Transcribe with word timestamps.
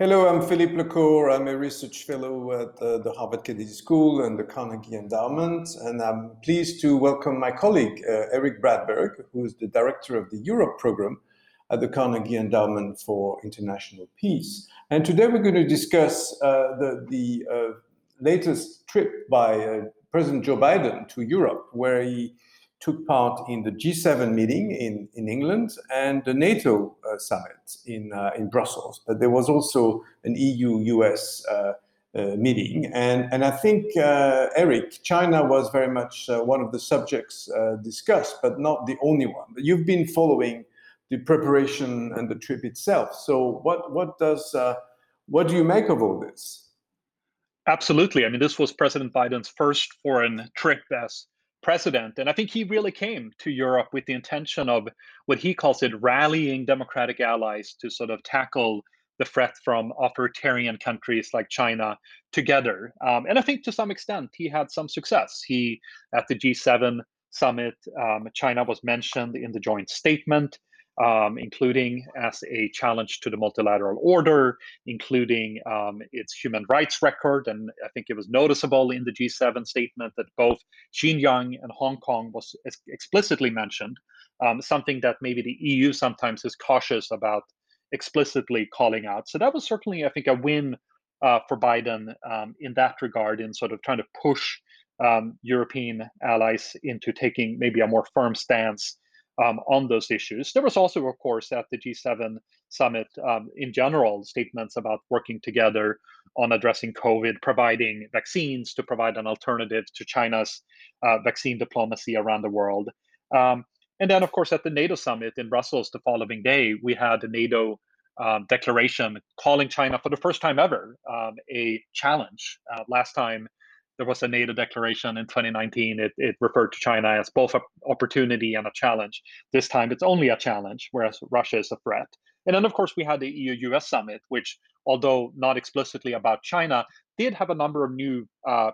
Hello, 0.00 0.26
I'm 0.26 0.42
Philippe 0.42 0.74
Le 0.74 0.82
Corre. 0.82 1.30
I'm 1.30 1.46
a 1.46 1.56
research 1.56 2.02
fellow 2.02 2.50
at 2.50 2.82
uh, 2.82 2.98
the 2.98 3.12
Harvard 3.12 3.44
Kennedy 3.44 3.68
School 3.68 4.24
and 4.24 4.36
the 4.36 4.42
Carnegie 4.42 4.96
Endowment, 4.96 5.68
and 5.82 6.02
I'm 6.02 6.32
pleased 6.42 6.80
to 6.80 6.96
welcome 6.96 7.38
my 7.38 7.52
colleague 7.52 8.02
uh, 8.04 8.26
Erik 8.32 8.60
Brattberg, 8.60 9.24
who 9.32 9.44
is 9.44 9.54
the 9.54 9.68
director 9.68 10.16
of 10.16 10.30
the 10.30 10.38
Europe 10.38 10.80
program 10.80 11.20
at 11.70 11.80
the 11.80 11.86
Carnegie 11.86 12.34
Endowment 12.34 13.00
for 13.02 13.38
International 13.44 14.08
Peace. 14.16 14.66
And 14.90 15.04
today 15.04 15.28
we're 15.28 15.38
going 15.38 15.54
to 15.54 15.64
discuss 15.64 16.36
uh, 16.42 16.74
the, 16.80 17.06
the 17.08 17.44
uh, 17.48 17.74
latest 18.18 18.88
trip 18.88 19.30
by 19.30 19.64
uh, 19.64 19.80
President 20.10 20.44
Joe 20.44 20.56
Biden 20.56 21.06
to 21.10 21.22
Europe, 21.22 21.68
where 21.72 22.02
he 22.02 22.34
took 22.84 23.06
part 23.06 23.48
in 23.48 23.62
the 23.62 23.70
G7 23.70 24.34
meeting 24.34 24.70
in, 24.70 25.08
in 25.14 25.26
England 25.26 25.70
and 25.90 26.22
the 26.26 26.34
NATO 26.34 26.94
uh, 27.10 27.16
summit 27.16 27.78
in, 27.86 28.12
uh, 28.12 28.32
in 28.36 28.50
Brussels. 28.50 29.00
But 29.06 29.20
there 29.20 29.30
was 29.30 29.48
also 29.48 30.04
an 30.24 30.34
EU 30.36 30.80
US 30.98 31.42
uh, 31.46 31.72
uh, 32.14 32.36
meeting. 32.36 32.90
And, 32.92 33.26
and 33.32 33.42
I 33.42 33.52
think, 33.52 33.96
uh, 33.96 34.48
Erik, 34.54 35.02
China 35.02 35.42
was 35.42 35.70
very 35.70 35.88
much 35.88 36.28
uh, 36.28 36.40
one 36.40 36.60
of 36.60 36.72
the 36.72 36.78
subjects 36.78 37.48
discussed, 37.82 38.36
but 38.42 38.60
not 38.60 38.86
the 38.86 38.96
only 39.02 39.26
one. 39.26 39.46
But 39.54 39.64
you've 39.64 39.86
been 39.86 40.06
following 40.06 40.66
the 41.10 41.16
preparation 41.18 42.12
and 42.16 42.28
the 42.28 42.34
trip 42.34 42.64
itself. 42.64 43.14
So, 43.14 43.60
what, 43.62 43.92
what, 43.92 44.18
does, 44.18 44.54
what 45.26 45.48
do 45.48 45.54
you 45.56 45.64
make 45.64 45.88
of 45.88 46.02
all 46.02 46.20
this? 46.20 46.68
Absolutely. 47.66 48.26
I 48.26 48.28
mean, 48.28 48.40
this 48.40 48.58
was 48.58 48.72
President 48.72 49.14
Biden's 49.14 49.48
first 49.48 49.94
foreign 50.02 50.50
trip 50.54 50.82
as 50.92 51.26
president. 51.64 52.18
And 52.18 52.28
I 52.28 52.32
think 52.32 52.50
he 52.50 52.62
really 52.62 52.92
came 52.92 53.32
to 53.38 53.50
Europe 53.50 53.88
with 53.92 54.04
the 54.06 54.12
intention 54.12 54.68
of 54.68 54.86
what 55.26 55.38
he 55.38 55.54
calls 55.54 55.82
it 55.82 56.00
rallying 56.00 56.64
democratic 56.64 57.20
allies 57.20 57.74
to 57.80 57.90
sort 57.90 58.10
of 58.10 58.22
tackle 58.22 58.82
the 59.18 59.24
threat 59.24 59.54
from 59.64 59.92
authoritarian 59.98 60.76
countries 60.76 61.30
like 61.32 61.48
China 61.48 61.96
together. 62.32 62.92
Um, 63.04 63.26
and 63.28 63.38
I 63.38 63.42
think 63.42 63.64
to 63.64 63.72
some 63.72 63.90
extent 63.90 64.30
he 64.34 64.48
had 64.48 64.70
some 64.70 64.88
success. 64.88 65.42
He, 65.46 65.80
at 66.14 66.26
the 66.28 66.34
G7 66.34 67.00
summit, 67.30 67.74
um, 68.00 68.28
China 68.34 68.64
was 68.64 68.80
mentioned 68.84 69.36
in 69.36 69.52
the 69.52 69.60
joint 69.60 69.88
statement 69.88 70.58
um, 71.02 71.38
including 71.38 72.06
as 72.16 72.42
a 72.48 72.70
challenge 72.72 73.20
to 73.20 73.30
the 73.30 73.36
multilateral 73.36 73.98
order, 74.02 74.58
including 74.86 75.60
um, 75.70 76.00
its 76.12 76.32
human 76.34 76.64
rights 76.68 77.02
record. 77.02 77.48
And 77.48 77.70
I 77.84 77.88
think 77.94 78.06
it 78.08 78.16
was 78.16 78.28
noticeable 78.28 78.90
in 78.90 79.04
the 79.04 79.12
G7 79.12 79.66
statement 79.66 80.12
that 80.16 80.26
both 80.36 80.58
Xinjiang 80.94 81.56
and 81.60 81.72
Hong 81.72 81.96
Kong 81.98 82.30
was 82.32 82.54
explicitly 82.88 83.50
mentioned, 83.50 83.96
um, 84.44 84.62
something 84.62 85.00
that 85.00 85.16
maybe 85.20 85.42
the 85.42 85.56
EU 85.60 85.92
sometimes 85.92 86.44
is 86.44 86.54
cautious 86.54 87.10
about 87.10 87.42
explicitly 87.92 88.66
calling 88.66 89.06
out. 89.06 89.28
So 89.28 89.38
that 89.38 89.54
was 89.54 89.64
certainly, 89.64 90.04
I 90.04 90.10
think, 90.10 90.26
a 90.26 90.34
win 90.34 90.76
uh, 91.22 91.40
for 91.48 91.56
Biden 91.56 92.14
um, 92.30 92.54
in 92.60 92.74
that 92.74 92.96
regard, 93.02 93.40
in 93.40 93.54
sort 93.54 93.72
of 93.72 93.82
trying 93.82 93.98
to 93.98 94.04
push 94.20 94.58
um, 95.04 95.38
European 95.42 96.08
allies 96.22 96.76
into 96.82 97.12
taking 97.12 97.58
maybe 97.58 97.80
a 97.80 97.86
more 97.86 98.06
firm 98.14 98.34
stance 98.34 98.96
um, 99.42 99.60
on 99.68 99.88
those 99.88 100.10
issues. 100.10 100.52
There 100.52 100.62
was 100.62 100.76
also, 100.76 101.06
of 101.06 101.18
course, 101.18 101.52
at 101.52 101.66
the 101.70 101.78
G7 101.78 102.36
summit 102.68 103.08
um, 103.26 103.48
in 103.56 103.72
general, 103.72 104.24
statements 104.24 104.76
about 104.76 105.00
working 105.10 105.40
together 105.42 105.98
on 106.36 106.52
addressing 106.52 106.92
COVID, 106.92 107.40
providing 107.42 108.08
vaccines 108.12 108.74
to 108.74 108.82
provide 108.82 109.16
an 109.16 109.26
alternative 109.26 109.84
to 109.94 110.04
China's 110.04 110.62
uh, 111.02 111.18
vaccine 111.22 111.58
diplomacy 111.58 112.16
around 112.16 112.42
the 112.42 112.50
world. 112.50 112.88
Um, 113.34 113.64
and 114.00 114.10
then, 114.10 114.22
of 114.22 114.32
course, 114.32 114.52
at 114.52 114.64
the 114.64 114.70
NATO 114.70 114.96
summit 114.96 115.34
in 115.36 115.48
Brussels 115.48 115.90
the 115.92 116.00
following 116.00 116.42
day, 116.42 116.74
we 116.82 116.94
had 116.94 117.22
a 117.22 117.28
NATO 117.28 117.78
um, 118.22 118.46
declaration 118.48 119.18
calling 119.40 119.68
China 119.68 119.98
for 119.98 120.08
the 120.08 120.16
first 120.16 120.40
time 120.40 120.58
ever 120.58 120.96
um, 121.10 121.34
a 121.50 121.82
challenge. 121.92 122.58
Uh, 122.72 122.82
last 122.88 123.12
time 123.12 123.48
there 123.96 124.06
was 124.06 124.22
a 124.22 124.28
NATO 124.28 124.52
declaration 124.52 125.16
in 125.16 125.26
2019. 125.26 126.00
It, 126.00 126.12
it 126.16 126.36
referred 126.40 126.72
to 126.72 126.78
China 126.78 127.08
as 127.08 127.30
both 127.30 127.54
an 127.54 127.60
opportunity 127.88 128.54
and 128.54 128.66
a 128.66 128.72
challenge. 128.74 129.22
This 129.52 129.68
time 129.68 129.92
it's 129.92 130.02
only 130.02 130.28
a 130.28 130.36
challenge, 130.36 130.88
whereas 130.92 131.18
Russia 131.30 131.58
is 131.58 131.70
a 131.72 131.76
threat. 131.84 132.08
And 132.46 132.54
then, 132.54 132.64
of 132.64 132.74
course, 132.74 132.94
we 132.96 133.04
had 133.04 133.20
the 133.20 133.28
EU 133.28 133.70
US 133.70 133.88
summit, 133.88 134.20
which, 134.28 134.58
although 134.86 135.32
not 135.36 135.56
explicitly 135.56 136.12
about 136.12 136.42
China, 136.42 136.84
did 137.16 137.34
have 137.34 137.50
a 137.50 137.54
number 137.54 137.84
of 137.84 137.92
new 137.92 138.28
uh, 138.46 138.72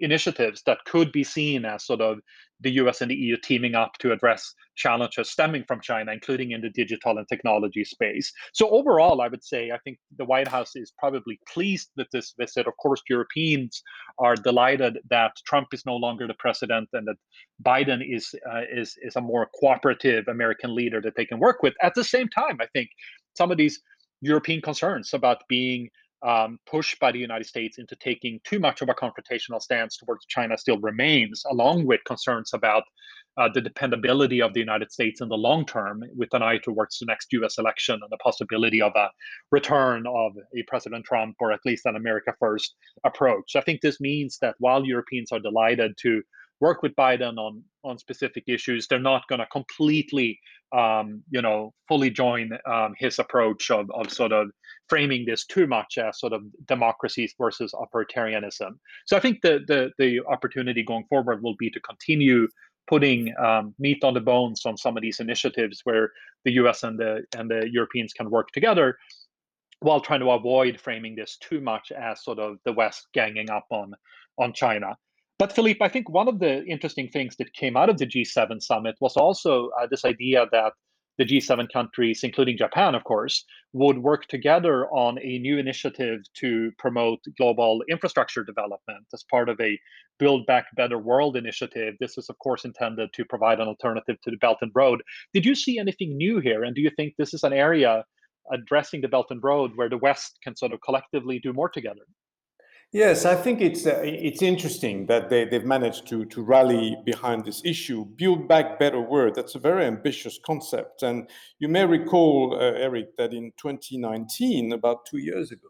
initiatives 0.00 0.62
that 0.66 0.84
could 0.84 1.12
be 1.12 1.24
seen 1.24 1.64
as 1.64 1.84
sort 1.84 2.00
of 2.00 2.18
the 2.60 2.70
US 2.72 3.00
and 3.00 3.10
the 3.10 3.14
EU 3.14 3.36
teaming 3.36 3.74
up 3.74 3.92
to 3.98 4.12
address 4.12 4.54
challenges 4.76 5.30
stemming 5.30 5.64
from 5.66 5.80
China, 5.80 6.12
including 6.12 6.52
in 6.52 6.60
the 6.60 6.70
digital 6.70 7.18
and 7.18 7.26
technology 7.28 7.84
space. 7.84 8.32
So, 8.52 8.68
overall, 8.70 9.20
I 9.20 9.28
would 9.28 9.44
say 9.44 9.70
I 9.70 9.78
think 9.78 9.98
the 10.16 10.24
White 10.24 10.48
House 10.48 10.76
is 10.76 10.92
probably 10.98 11.38
pleased 11.52 11.90
with 11.96 12.08
this 12.12 12.34
visit. 12.38 12.66
Of 12.66 12.76
course, 12.78 13.02
Europeans 13.08 13.82
are 14.18 14.36
delighted 14.36 14.98
that 15.10 15.32
Trump 15.46 15.68
is 15.72 15.84
no 15.86 15.96
longer 15.96 16.26
the 16.26 16.34
president 16.34 16.88
and 16.92 17.06
that 17.06 17.16
Biden 17.62 18.02
is, 18.06 18.34
uh, 18.50 18.62
is, 18.72 18.94
is 19.02 19.16
a 19.16 19.20
more 19.20 19.48
cooperative 19.58 20.28
American 20.28 20.74
leader 20.74 21.00
that 21.02 21.14
they 21.16 21.26
can 21.26 21.38
work 21.38 21.62
with. 21.62 21.74
At 21.82 21.94
the 21.94 22.04
same 22.04 22.28
time, 22.28 22.58
I 22.60 22.66
think 22.72 22.90
some 23.34 23.50
of 23.50 23.56
these 23.56 23.80
European 24.20 24.62
concerns 24.62 25.12
about 25.12 25.42
being 25.48 25.88
um, 26.26 26.58
push 26.66 26.98
by 26.98 27.12
the 27.12 27.18
United 27.18 27.46
States 27.46 27.78
into 27.78 27.94
taking 27.96 28.40
too 28.42 28.58
much 28.58 28.82
of 28.82 28.88
a 28.88 28.94
confrontational 28.94 29.62
stance 29.62 29.96
towards 29.96 30.26
China 30.26 30.58
still 30.58 30.78
remains, 30.80 31.44
along 31.48 31.86
with 31.86 32.00
concerns 32.04 32.50
about 32.52 32.82
uh, 33.38 33.48
the 33.52 33.60
dependability 33.60 34.42
of 34.42 34.52
the 34.52 34.58
United 34.60 34.90
States 34.90 35.20
in 35.20 35.28
the 35.28 35.36
long 35.36 35.64
term, 35.64 36.02
with 36.16 36.34
an 36.34 36.42
eye 36.42 36.58
towards 36.58 36.98
the 36.98 37.06
next 37.06 37.32
US 37.32 37.58
election 37.58 37.94
and 38.02 38.10
the 38.10 38.16
possibility 38.16 38.82
of 38.82 38.92
a 38.96 39.08
return 39.52 40.04
of 40.08 40.32
a 40.56 40.62
President 40.66 41.04
Trump 41.04 41.36
or 41.38 41.52
at 41.52 41.60
least 41.64 41.86
an 41.86 41.94
America 41.94 42.34
First 42.40 42.74
approach. 43.04 43.54
I 43.54 43.60
think 43.60 43.80
this 43.80 44.00
means 44.00 44.38
that 44.40 44.56
while 44.58 44.84
Europeans 44.84 45.30
are 45.30 45.38
delighted 45.38 45.96
to 45.98 46.22
work 46.60 46.82
with 46.82 46.94
Biden 46.96 47.38
on 47.38 47.62
on 47.84 47.98
specific 47.98 48.44
issues. 48.46 48.86
They're 48.86 48.98
not 48.98 49.28
going 49.28 49.38
to 49.38 49.46
completely, 49.46 50.40
um, 50.76 51.22
you 51.30 51.40
know, 51.40 51.72
fully 51.88 52.10
join 52.10 52.50
um, 52.66 52.94
his 52.98 53.18
approach 53.18 53.70
of 53.70 53.90
of 53.90 54.12
sort 54.12 54.32
of 54.32 54.50
framing 54.88 55.24
this 55.24 55.46
too 55.46 55.66
much 55.66 55.98
as 55.98 56.18
sort 56.18 56.32
of 56.32 56.42
democracies 56.66 57.34
versus 57.38 57.72
authoritarianism. 57.74 58.72
So 59.06 59.16
I 59.16 59.20
think 59.20 59.42
the 59.42 59.60
the 59.66 59.90
the 59.98 60.20
opportunity 60.26 60.82
going 60.82 61.04
forward 61.08 61.42
will 61.42 61.56
be 61.56 61.70
to 61.70 61.80
continue 61.80 62.48
putting 62.88 63.34
um, 63.38 63.74
meat 63.78 64.04
on 64.04 64.14
the 64.14 64.20
bones 64.20 64.64
on 64.64 64.76
some 64.76 64.96
of 64.96 65.02
these 65.02 65.20
initiatives 65.20 65.80
where 65.84 66.12
the 66.44 66.52
U.S. 66.52 66.82
and 66.82 66.98
the 66.98 67.24
and 67.36 67.50
the 67.50 67.68
Europeans 67.70 68.12
can 68.12 68.30
work 68.30 68.50
together 68.52 68.96
while 69.80 70.00
trying 70.00 70.20
to 70.20 70.30
avoid 70.30 70.80
framing 70.80 71.14
this 71.14 71.36
too 71.38 71.60
much 71.60 71.92
as 71.92 72.24
sort 72.24 72.38
of 72.38 72.56
the 72.64 72.72
West 72.72 73.08
ganging 73.12 73.50
up 73.50 73.66
on 73.70 73.92
on 74.38 74.52
China. 74.52 74.96
But 75.38 75.52
Philippe, 75.52 75.84
I 75.84 75.88
think 75.88 76.08
one 76.08 76.28
of 76.28 76.38
the 76.38 76.64
interesting 76.64 77.08
things 77.08 77.36
that 77.36 77.52
came 77.52 77.76
out 77.76 77.90
of 77.90 77.98
the 77.98 78.06
G7 78.06 78.62
summit 78.62 78.96
was 79.00 79.16
also 79.16 79.68
uh, 79.78 79.86
this 79.90 80.04
idea 80.04 80.46
that 80.50 80.72
the 81.18 81.24
G7 81.24 81.70
countries, 81.72 82.20
including 82.22 82.56
Japan, 82.56 82.94
of 82.94 83.04
course, 83.04 83.44
would 83.74 83.98
work 83.98 84.26
together 84.28 84.86
on 84.88 85.18
a 85.22 85.38
new 85.38 85.58
initiative 85.58 86.20
to 86.34 86.72
promote 86.78 87.20
global 87.36 87.82
infrastructure 87.90 88.44
development 88.44 89.06
as 89.12 89.24
part 89.30 89.48
of 89.48 89.60
a 89.60 89.78
Build 90.18 90.46
Back 90.46 90.66
Better 90.74 90.98
World 90.98 91.36
initiative. 91.36 91.94
This 92.00 92.16
is, 92.16 92.28
of 92.30 92.38
course, 92.38 92.64
intended 92.64 93.12
to 93.12 93.24
provide 93.24 93.60
an 93.60 93.68
alternative 93.68 94.16
to 94.22 94.30
the 94.30 94.38
Belt 94.38 94.58
and 94.62 94.72
Road. 94.74 95.02
Did 95.34 95.44
you 95.44 95.54
see 95.54 95.78
anything 95.78 96.16
new 96.16 96.38
here? 96.38 96.64
And 96.64 96.74
do 96.74 96.80
you 96.80 96.90
think 96.96 97.14
this 97.16 97.34
is 97.34 97.44
an 97.44 97.52
area 97.52 98.04
addressing 98.52 99.02
the 99.02 99.08
Belt 99.08 99.26
and 99.30 99.42
Road 99.42 99.72
where 99.74 99.90
the 99.90 99.98
West 99.98 100.38
can 100.42 100.56
sort 100.56 100.72
of 100.72 100.80
collectively 100.80 101.38
do 101.38 101.52
more 101.52 101.68
together? 101.68 102.06
Yes, 102.96 103.26
I 103.26 103.34
think 103.34 103.60
it's 103.60 103.84
uh, 103.86 104.00
it's 104.02 104.40
interesting 104.40 105.04
that 105.04 105.28
they, 105.28 105.44
they've 105.44 105.66
managed 105.66 106.06
to 106.06 106.24
to 106.24 106.40
rally 106.40 106.96
behind 107.04 107.44
this 107.44 107.60
issue. 107.62 108.06
Build 108.06 108.48
back 108.48 108.78
better 108.78 109.02
world. 109.02 109.34
That's 109.34 109.54
a 109.54 109.58
very 109.58 109.84
ambitious 109.84 110.38
concept, 110.42 111.02
and 111.02 111.28
you 111.58 111.68
may 111.68 111.84
recall, 111.84 112.54
uh, 112.54 112.84
Erik, 112.86 113.14
that 113.18 113.34
in 113.34 113.52
2019, 113.58 114.72
about 114.72 115.04
two 115.04 115.18
years 115.18 115.52
ago, 115.52 115.68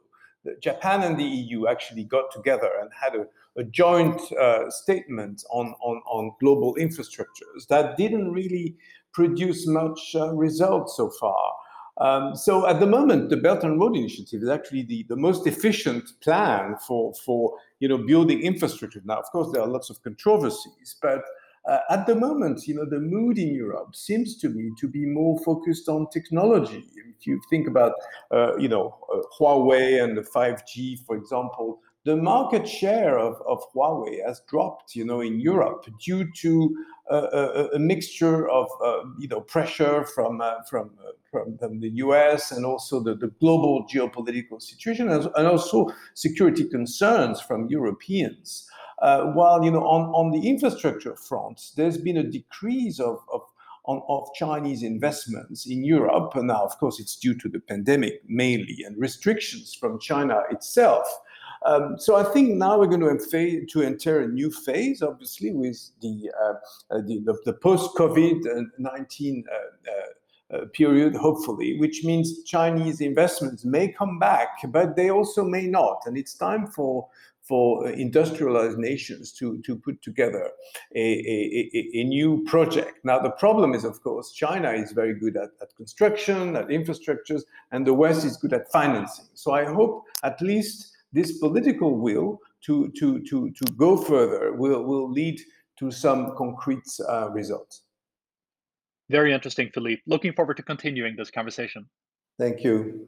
Japan 0.62 1.02
and 1.02 1.19
the 1.19 1.25
EU 1.25 1.67
actually 1.67 2.05
got 2.05 2.31
together 2.31 2.70
and 2.81 2.90
had 2.94 3.17
a, 3.17 3.26
a 3.61 3.64
joint 3.64 4.20
uh, 4.40 4.70
statement 4.70 5.43
on, 5.50 5.75
on 5.82 6.00
on 6.06 6.31
global 6.38 6.76
infrastructures 6.76 7.67
that 7.69 7.96
didn't 7.96 8.31
really 8.31 8.76
produce 9.12 9.67
much 9.67 10.14
uh, 10.14 10.32
results 10.32 10.96
so 10.96 11.11
far. 11.19 11.55
Um, 11.98 12.37
so 12.37 12.66
at 12.66 12.78
the 12.78 12.87
moment, 12.87 13.31
the 13.31 13.38
Belt 13.38 13.64
and 13.64 13.81
Road 13.81 13.96
Initiative 13.96 14.43
is 14.43 14.48
actually 14.48 14.82
the, 14.82 15.04
the 15.08 15.16
most 15.16 15.46
efficient 15.46 16.04
plan 16.20 16.76
for, 16.87 17.14
for 17.25 17.56
you 17.81 17.88
know, 17.88 17.98
building 17.98 18.43
infrastructure. 18.43 19.00
Now, 19.04 19.19
of 19.19 19.26
course, 19.26 19.52
there 19.52 19.62
are 19.62 19.69
lots 19.69 19.88
of 19.88 20.02
controversies, 20.02 20.96
but 21.00 21.22
uh, 21.66 21.78
at 21.90 22.06
the 22.06 22.14
moment, 22.14 22.69
you 22.69 22.75
know, 22.75 22.84
the 22.84 23.00
mood 23.00 23.38
in 23.38 23.52
Europe 23.52 23.96
seems 23.96 24.37
to 24.38 24.48
me 24.48 24.70
to 24.78 24.88
be 24.88 25.04
more 25.04 25.38
focused 25.44 25.88
on 25.88 26.08
technology. 26.10 26.84
If 27.19 27.26
you 27.26 27.40
think 27.50 27.66
about, 27.66 27.93
uh, 28.31 28.56
you 28.56 28.69
know, 28.69 28.99
uh, 29.12 29.20
Huawei 29.38 30.02
and 30.02 30.16
the 30.16 30.22
5G, 30.22 31.04
for 31.04 31.16
example, 31.16 31.81
the 32.04 32.16
market 32.16 32.69
share 32.69 33.19
of, 33.19 33.42
of 33.49 33.60
Huawei 33.75 34.25
has 34.25 34.42
dropped, 34.49 34.94
you 34.94 35.04
know, 35.04 35.22
in 35.22 35.40
Europe 35.40 35.87
due 36.04 36.31
to 36.37 36.76
a, 37.11 37.69
a, 37.75 37.79
mixture 37.79 38.49
of 38.49 38.69
uh, 38.85 39.03
you 39.19 39.29
know 39.29 39.41
pressure 39.41 40.05
from 40.05 40.41
uh, 40.41 40.62
from, 40.69 40.91
uh, 41.00 41.12
from, 41.31 41.56
from 41.58 41.81
the 41.81 41.91
U.S. 42.05 42.53
and 42.53 42.67
also 42.67 43.00
the, 43.00 43.14
the 43.14 43.29
global 43.41 43.87
geopolitical 43.87 44.61
situation, 44.61 45.08
and 45.11 45.47
also 45.47 45.93
security 46.14 46.64
concerns 46.64 47.41
from 47.41 47.69
Europeans. 47.69 48.69
Uh, 49.03 49.26
while 49.32 49.62
you 49.62 49.70
know 49.70 49.85
on, 49.85 50.08
on 50.14 50.31
the 50.32 50.49
infrastructure 50.49 51.14
front, 51.17 51.70
there's 51.76 51.99
been 51.99 52.17
a 52.17 52.25
decrease 52.25 52.99
of, 52.99 53.20
of 53.32 53.43
on, 53.87 54.02
of 54.09 54.29
Chinese 54.35 54.82
investments 54.82 55.67
in 55.67 55.85
Europe. 55.85 56.32
And 56.35 56.49
now, 56.49 56.64
of 56.64 56.76
course, 56.79 57.00
it's 57.00 57.17
due 57.17 57.35
to 57.35 57.49
the 57.49 57.61
pandemic 57.61 58.23
mainly 58.29 58.79
and 58.85 58.97
restrictions 58.99 59.75
from 59.75 59.99
China 59.99 60.41
itself. 60.50 61.06
Um, 61.66 61.98
so 61.98 62.14
I 62.14 62.22
think 62.22 62.50
now 62.50 62.78
we're 62.78 62.86
going 62.86 63.00
to, 63.00 63.66
to 63.66 63.82
enter 63.82 64.20
a 64.20 64.28
new 64.28 64.50
phase, 64.50 65.02
obviously, 65.02 65.52
with 65.52 65.90
the, 66.00 66.30
uh, 66.40 66.54
uh 66.94 67.00
the, 67.02 67.20
the, 67.24 67.36
the 67.44 67.52
post-COVID-19 67.54 69.44
uh, 69.44 70.54
uh, 70.54 70.64
period, 70.72 71.16
hopefully, 71.16 71.76
which 71.80 72.04
means 72.04 72.44
Chinese 72.44 73.00
investments 73.00 73.64
may 73.64 73.88
come 73.88 74.20
back, 74.20 74.48
but 74.68 74.94
they 74.94 75.10
also 75.10 75.42
may 75.42 75.66
not. 75.66 76.02
And 76.06 76.16
it's 76.16 76.34
time 76.34 76.68
for 76.68 77.08
for 77.42 77.88
industrialized 77.90 78.76
nations 78.76 79.30
to, 79.30 79.62
to 79.62 79.76
put 79.76 80.02
together 80.02 80.50
a, 80.96 81.00
a, 81.00 81.90
a, 81.94 82.02
new 82.02 82.42
project. 82.44 82.98
Now, 83.04 83.20
the 83.20 83.30
problem 83.30 83.72
is, 83.72 83.84
of 83.84 84.02
course, 84.02 84.32
China 84.32 84.72
is 84.72 84.90
very 84.90 85.14
good 85.14 85.36
at, 85.36 85.50
at 85.62 85.74
construction, 85.76 86.56
at 86.56 86.66
infrastructures, 86.68 87.42
and 87.70 87.86
the 87.86 87.94
West 87.94 88.24
is 88.24 88.36
good 88.36 88.52
at 88.52 88.70
financing. 88.72 89.26
So 89.34 89.52
I 89.52 89.64
hope 89.64 90.06
at 90.24 90.42
least 90.42 90.95
this 91.16 91.38
political 91.38 91.98
will 91.98 92.38
to, 92.66 92.92
to, 92.98 93.22
to, 93.28 93.50
to 93.50 93.64
go 93.72 93.96
further 93.96 94.52
will, 94.52 94.82
will 94.84 95.10
lead 95.10 95.40
to 95.78 95.90
some 95.90 96.34
concrete 96.36 96.88
uh, 97.08 97.30
results. 97.30 97.84
Very 99.08 99.32
interesting, 99.32 99.70
Philippe. 99.72 100.02
Looking 100.06 100.34
forward 100.34 100.56
to 100.58 100.62
continuing 100.62 101.16
this 101.16 101.30
conversation. 101.30 101.86
Thank 102.38 102.62
you. 102.62 103.06